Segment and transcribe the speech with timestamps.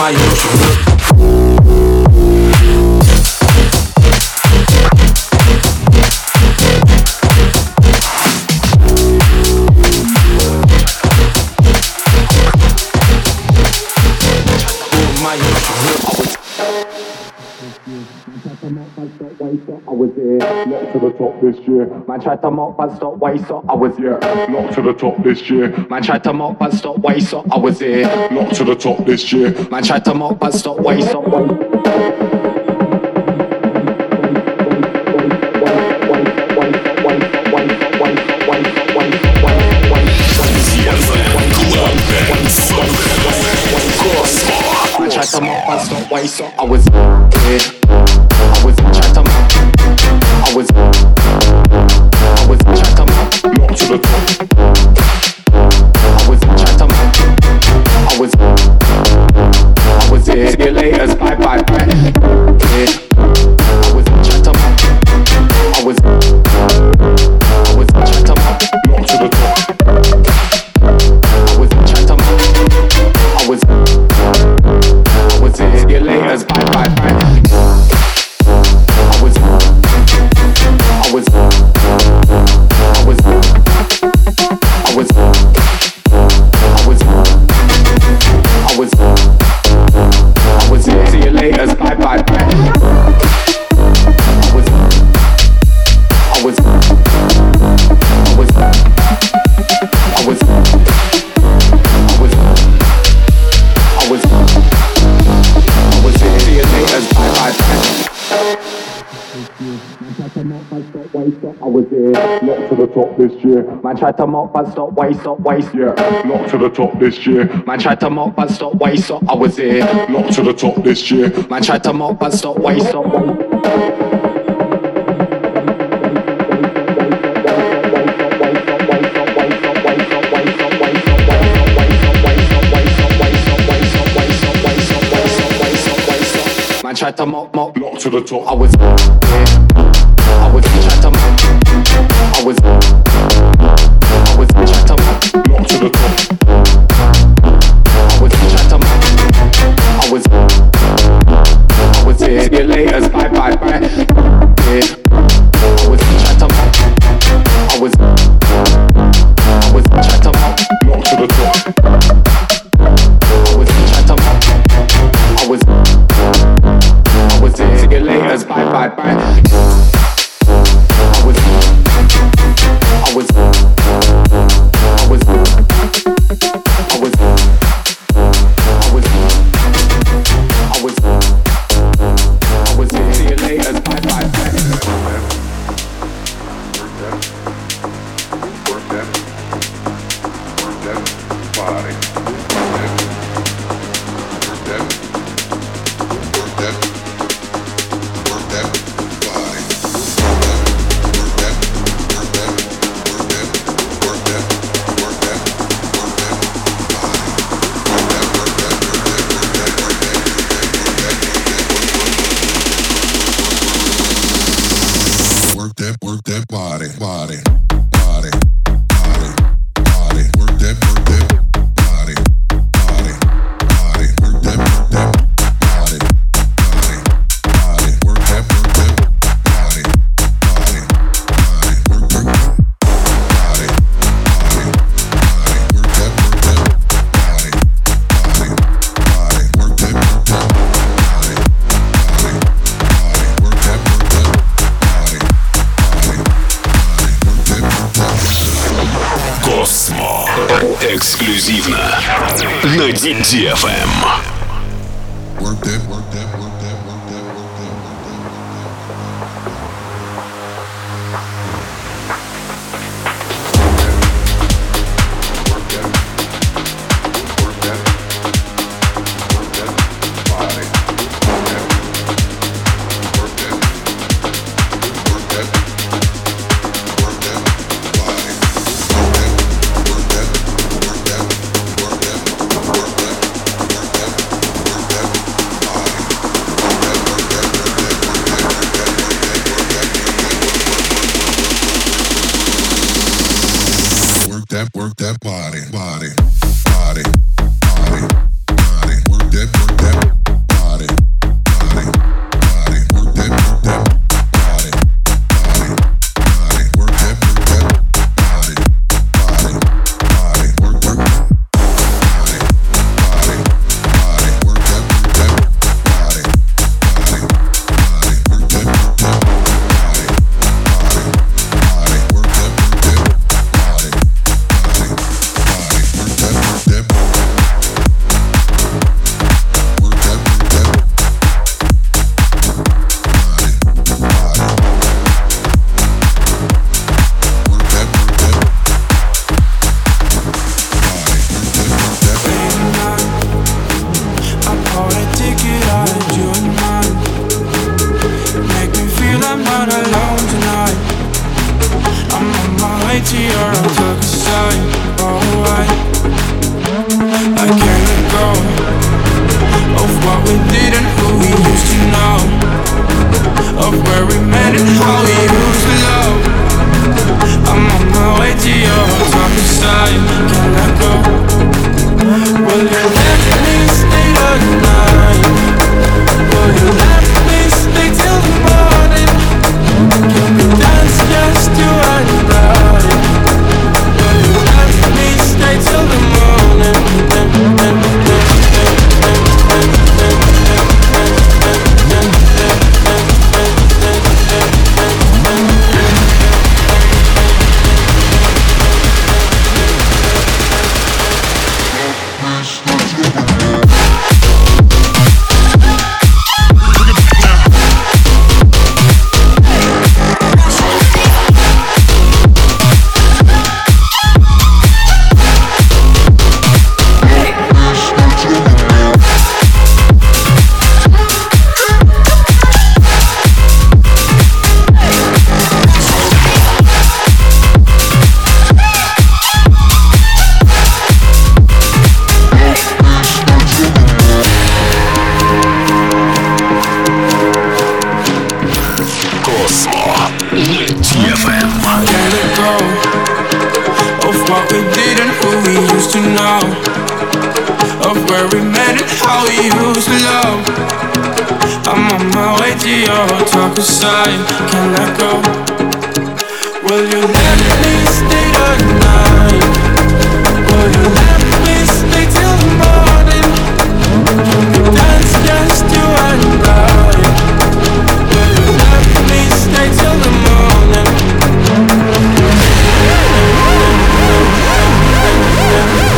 [0.00, 0.69] my usual
[20.66, 21.86] not to the top this year.
[22.06, 25.22] Man tried to mock, but stop waste, so I was here, not to the top
[25.22, 25.68] this year.
[25.88, 29.04] Man tried to mock, but stop waste, so I was here, not to the top
[29.06, 29.52] this year.
[29.70, 31.20] Man tried to mock, but stop waste, so
[45.10, 47.00] Tried to mock, but stop waste, so I was here.
[48.40, 49.30] I was tried to mock.
[49.30, 49.50] I was, I was trying to not to the top.
[49.50, 49.69] I was trying I was, I was here.
[60.30, 61.86] See you later, bye bye bye.
[62.76, 63.09] Yeah.
[113.20, 113.64] This year.
[113.82, 115.74] Man tried to mock but stop waste, stop waste.
[115.74, 115.92] Yeah,
[116.24, 117.44] not to the top this year.
[117.66, 119.84] Man tried to mock but stop waste, so I was here.
[120.08, 121.30] Not to the top this year.
[121.48, 124.29] Man tried to mock but stop waste, stop
[137.00, 138.46] tried to mock, mock, not to the top.
[138.46, 138.74] I was.
[138.76, 141.40] I was tried to mock.
[142.36, 146.12] I was I was tried to mock, not to the top.
[147.96, 149.00] I was tried to mock.
[149.96, 150.24] I was
[151.88, 152.18] I was.
[152.18, 153.80] See you later, bye bye bye.
[154.68, 154.84] Yeah.
[155.56, 156.76] I was tried to mock.
[157.64, 161.56] I was I was tried to mock, not to the top.
[162.78, 164.44] I was tried to mock.
[165.40, 165.60] I was
[167.40, 167.78] Was here.
[167.78, 169.42] See you later, bye bye bye.
[170.46, 171.36] I was
[172.92, 173.49] I was
[445.46, 446.40] we used to know,
[447.88, 450.40] of where we met and how we used to love.
[451.70, 454.20] I'm on my way to your top side,
[454.50, 455.10] can I go?
[456.66, 458.50] Will you let me stay the
[458.84, 459.44] night?
[460.48, 463.28] Will you let me stay till the morning?
[464.76, 466.69] Dance just you and I.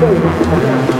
[0.00, 0.97] 이렇게 가면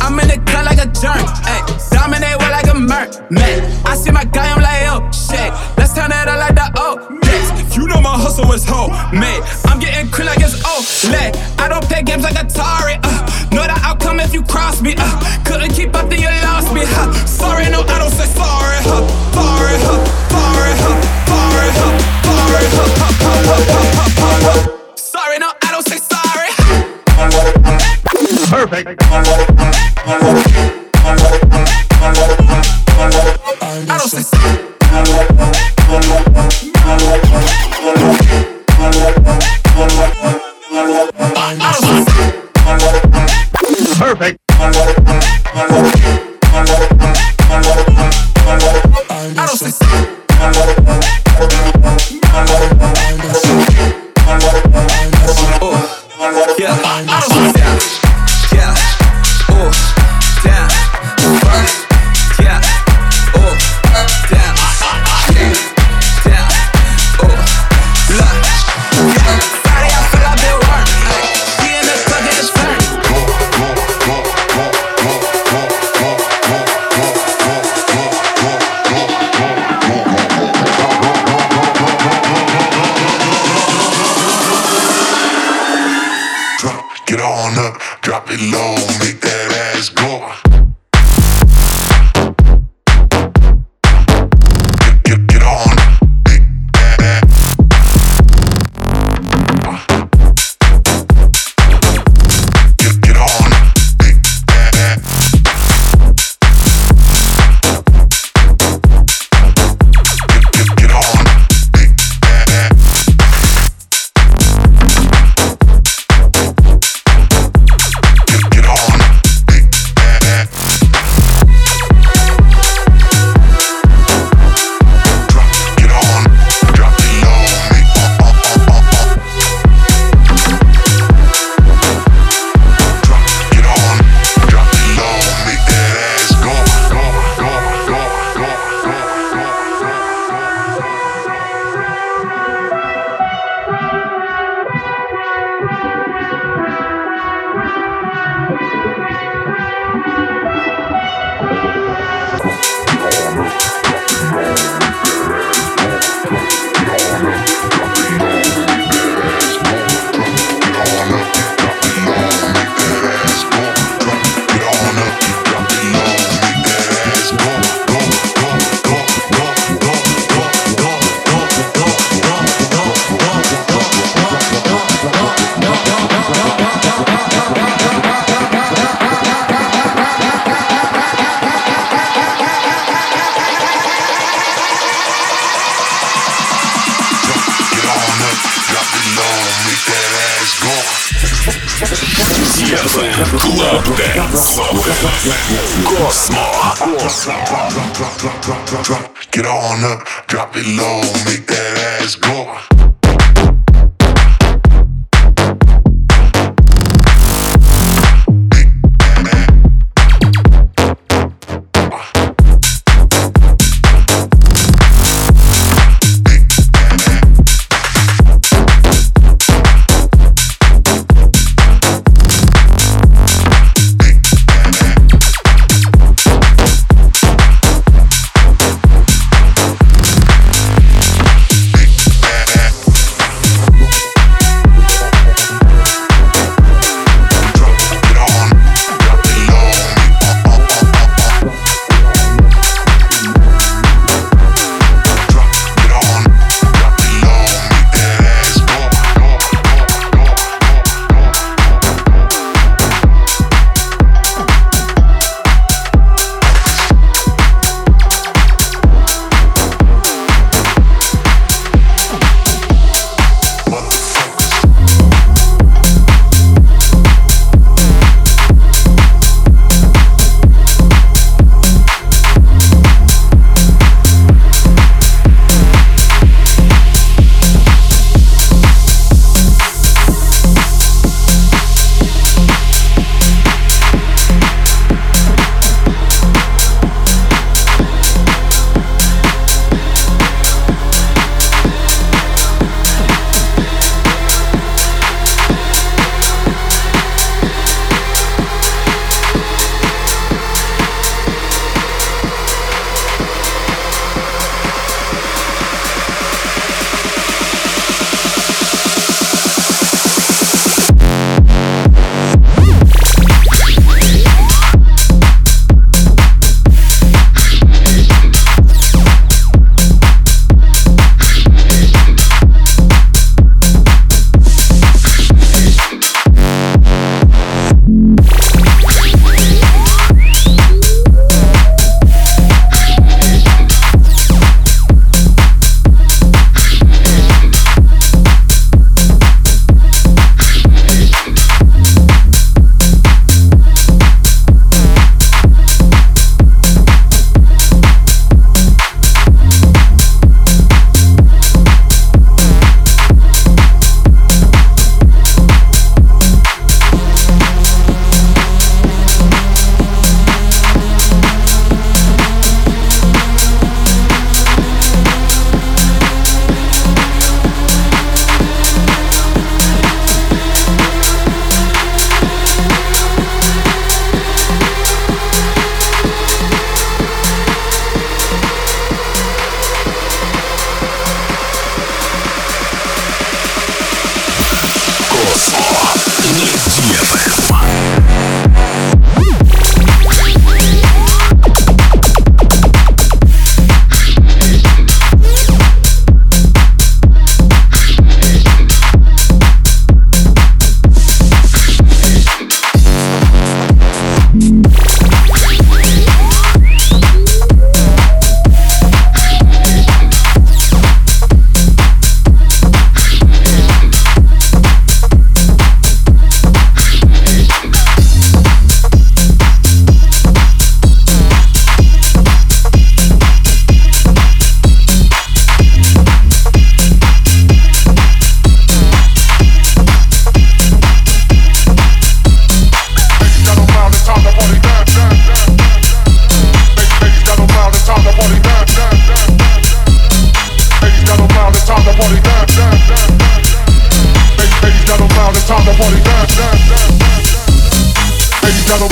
[0.00, 1.24] I'm in the club like a germ.
[1.44, 1.60] Ay.
[1.90, 3.30] Dominate well like a merc.
[3.30, 5.50] Man, I see my guy, I'm like, oh, shit.
[5.76, 7.76] Let's turn it up like the oh, yes.
[7.76, 8.90] You know my hustle is home.
[9.12, 10.56] Man, I'm getting cream like it's
[11.08, 11.36] leg.
[11.58, 12.98] I don't play games like Atari.
[13.02, 13.26] Uh.
[13.52, 14.94] Know the outcome if you cross me.
[14.96, 15.42] Uh.
[15.44, 16.82] Couldn't keep up, then you lost me.
[16.84, 17.12] Huh.
[17.26, 18.78] Sorry, no, I don't say sorry.
[18.86, 19.06] Huh.
[19.32, 19.98] Sorry, huh.
[20.30, 21.00] Sorry, huh.
[21.26, 21.98] Sorry, huh.
[22.26, 22.88] Sorry, huh.
[23.00, 23.32] Huh,
[24.44, 24.96] huh.
[24.96, 26.50] Sorry, no, I don't say sorry.
[28.48, 29.55] Perfect.
[30.06, 30.75] Yeah.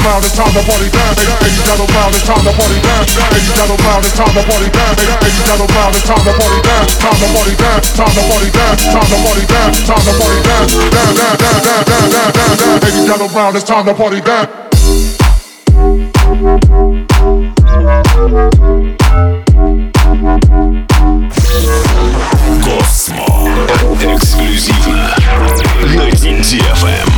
[0.05, 1.17] down, it's time to party down.
[1.43, 3.03] Eighty down around, it's time to party down.
[3.35, 4.95] Eighty down around, it's time to party down.
[4.95, 6.87] Eighty down around, it's time to party down.
[7.03, 10.41] Time to party down, time to party down, time to party down, time to party
[10.45, 10.69] down.
[10.95, 12.79] Down, down, down, down, down, down, down, down.
[12.85, 14.45] Eighty down it's time to party down.
[26.13, 27.09] DFM.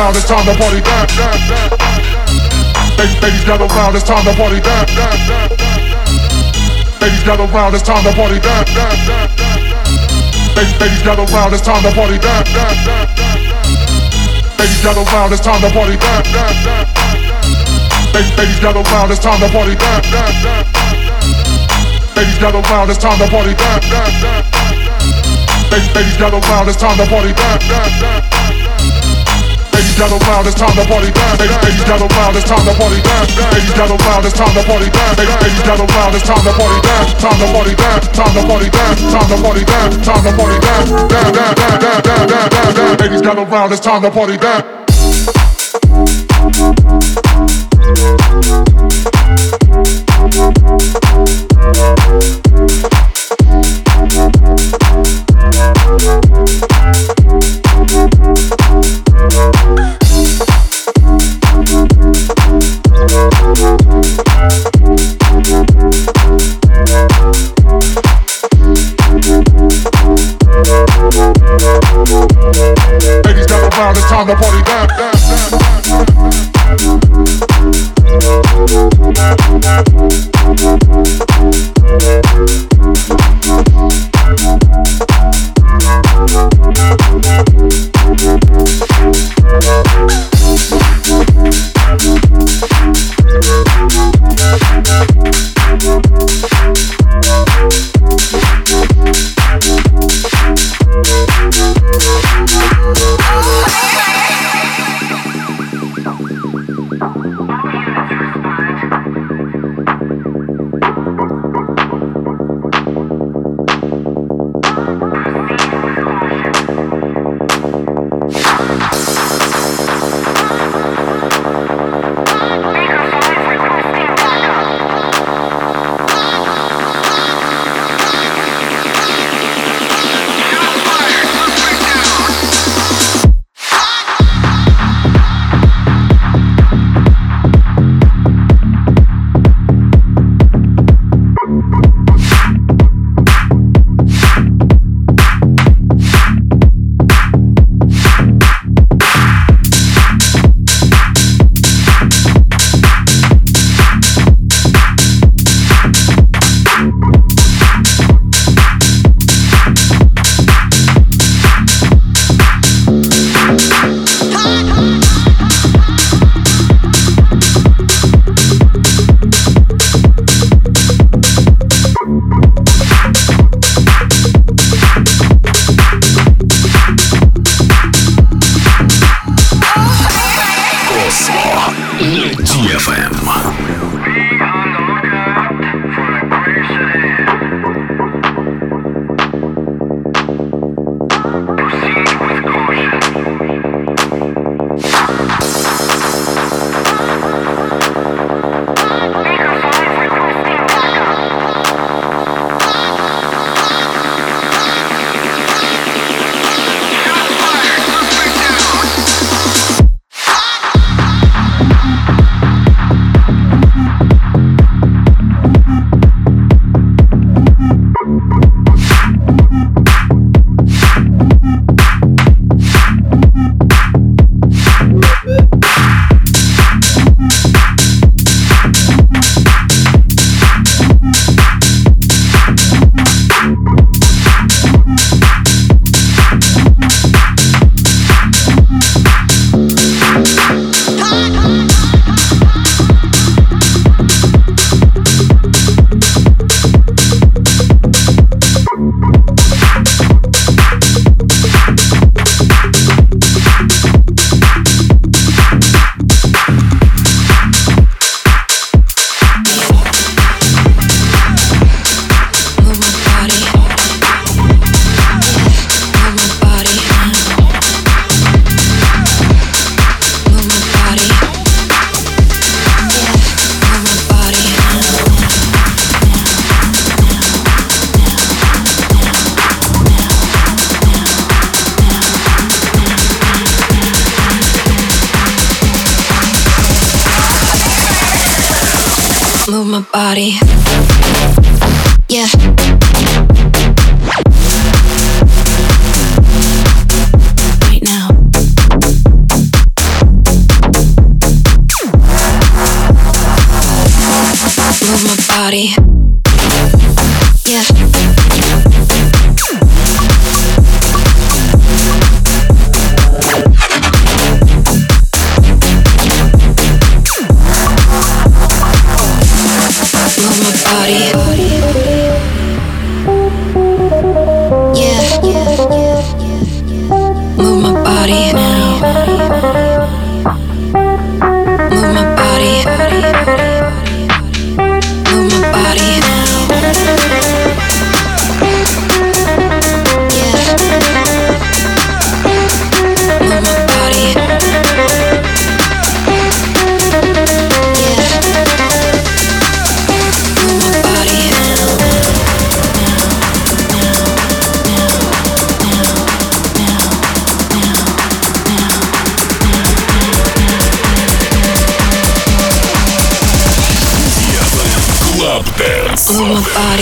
[0.00, 1.06] Round, it's time to party down.
[2.98, 4.86] Ladies- Ladies gather round, it's time to party down.
[7.00, 8.64] Ladies gather round, it's time to party down.
[10.56, 12.44] Ladies- Ladies gather round, it's time to party down.
[14.58, 16.24] Ladies gather round, it's time to party down.
[18.14, 20.02] Ladies- Ladies gather round, it's time to party down.
[22.16, 23.80] Ladies gather round, it's time to party down.
[25.70, 27.58] Ladies, ladies gather round, it's time to party down,
[30.00, 30.10] down.
[30.10, 31.36] Ladies round, it's time to party down.
[31.36, 33.26] Ladies, ladies gather round, it's time to party down.
[33.52, 35.16] Ladies gather round, it's time to party down.
[35.16, 37.04] Ladies, ladies gather round, it's time to party down.
[37.20, 38.00] Time to party down.
[38.16, 38.96] Time to party down.
[38.96, 39.90] Time to party down.
[40.00, 40.88] Time to party down.
[41.08, 42.96] Down, down, down, down, down, down, down, down.
[42.96, 44.80] Ladies gather round, it's time to party down.
[74.26, 74.49] Round, it's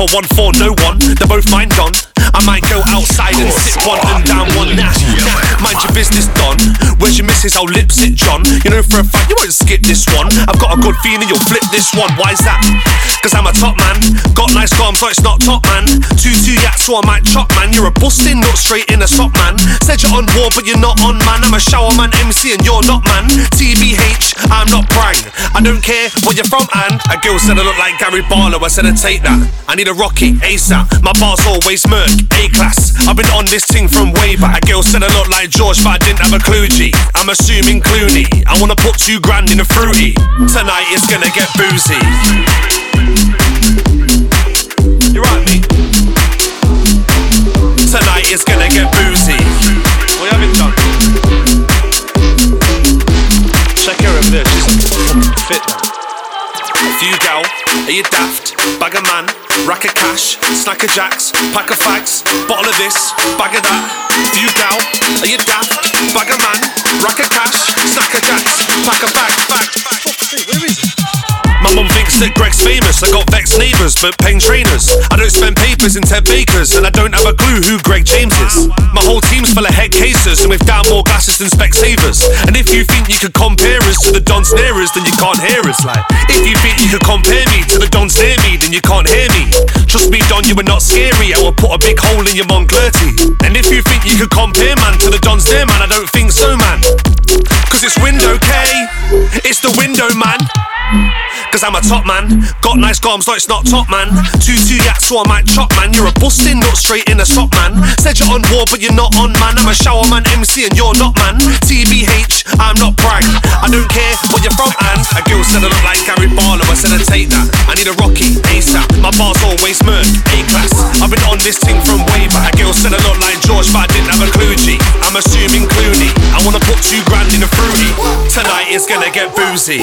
[0.00, 0.50] Other one for?
[0.58, 0.98] No one.
[0.98, 2.09] They're both mine done.
[2.40, 4.72] I might go outside and sit one and down one.
[4.72, 4.88] Nah.
[5.60, 6.56] Mind your business, Don.
[6.96, 7.52] Where's your missus?
[7.52, 8.40] I'll lips it, John.
[8.64, 10.32] You know for a fact you won't skip this one.
[10.48, 12.08] I've got a good feeling you'll flip this one.
[12.16, 12.64] Why's that?
[13.20, 14.00] Cause I'm a top man.
[14.32, 15.84] Got nice arms, but it's not top man.
[16.16, 17.76] Two two yaks, so I might chop man.
[17.76, 19.60] You're a busting nut straight in a sock man.
[19.84, 21.44] Said you're on war, but you're not on man.
[21.44, 23.28] I'm a shower man, MC, and you're not man.
[23.60, 25.20] TBH, I'm not prang.
[25.52, 28.64] I don't care where you're from, and a girl said I look like Gary Barlow.
[28.64, 29.36] I said I take that.
[29.68, 31.04] I need a Rocky ASAP.
[31.04, 32.08] My bars always murk,
[32.38, 32.94] A class.
[33.08, 34.62] I've been on this thing from way back.
[34.62, 36.68] A girl said I look like George, but I didn't have a clue.
[36.68, 36.92] G.
[37.14, 38.26] I'm assuming Clooney.
[38.46, 40.14] I wanna put two grand in a fruity.
[40.48, 42.00] Tonight it's gonna get boozy.
[45.12, 45.60] You right, me?
[47.90, 49.40] Tonight it's gonna get boozy.
[50.20, 50.74] What you having done?
[53.74, 54.46] Check her over there.
[54.46, 55.80] She's fit now.
[57.00, 57.42] Few gal,
[57.90, 58.56] are you daft?
[58.78, 59.26] Bag of man,
[59.66, 63.82] rack of cash, snack of jacks, pack of fags, bottle of this, bag of that.
[64.30, 64.78] Few gal,
[65.18, 65.74] are you daft?
[66.14, 66.60] Bag of man,
[67.02, 69.42] rack of cash, snack of jacks, pack of fags.
[70.06, 70.99] Fuck's sake, where is it?
[72.18, 73.00] That Greg's famous.
[73.00, 74.90] I got vexed neighbours, but paying trainers.
[75.08, 78.04] I don't spend papers in Ted Bakers, and I don't have a clue who Greg
[78.04, 78.68] James is.
[78.92, 82.20] My whole team's full of head cases, and we've down more glasses than Specsavers.
[82.44, 85.16] And if you think you could compare us to the Dons near us, then you
[85.16, 85.80] can't hear us.
[85.80, 88.84] Like, if you think you could compare me to the Dons near me, then you
[88.84, 89.48] can't hear me.
[89.88, 91.32] Trust me, Don, you are not scary.
[91.32, 93.16] I will put a big hole in your Moncler tee.
[93.48, 96.10] And if you think you could compare man to the Dons there, man, I don't
[96.10, 96.84] think so, man.
[97.72, 98.52] Cause it's window K,
[99.46, 100.42] it's the window man.
[101.50, 104.06] Cause I'm a top man, got nice arms, no it's not top man.
[104.38, 105.90] Two two yaks, so I might chop man.
[105.90, 107.74] You're a busting nut straight in a sock man.
[107.98, 109.58] Said you're on war, but you're not on man.
[109.58, 111.42] I'm a shower man, MC, and you're not man.
[111.66, 113.26] TBH, I'm not brag.
[113.58, 116.62] I don't care where you're from, and a girl said I look like Gary Barlow.
[116.70, 117.50] I said I take that.
[117.66, 118.86] I need a Rocky ASAP.
[119.02, 120.70] My bars always murk, A class.
[121.02, 122.54] I've been on this thing from way back.
[122.54, 124.54] A girl said I look like George, but I didn't have a clue.
[124.54, 124.78] G.
[125.02, 126.14] I'm assuming Clooney.
[126.30, 127.90] I wanna put two grand in a fruity.
[128.30, 129.82] Tonight it's gonna get boozy.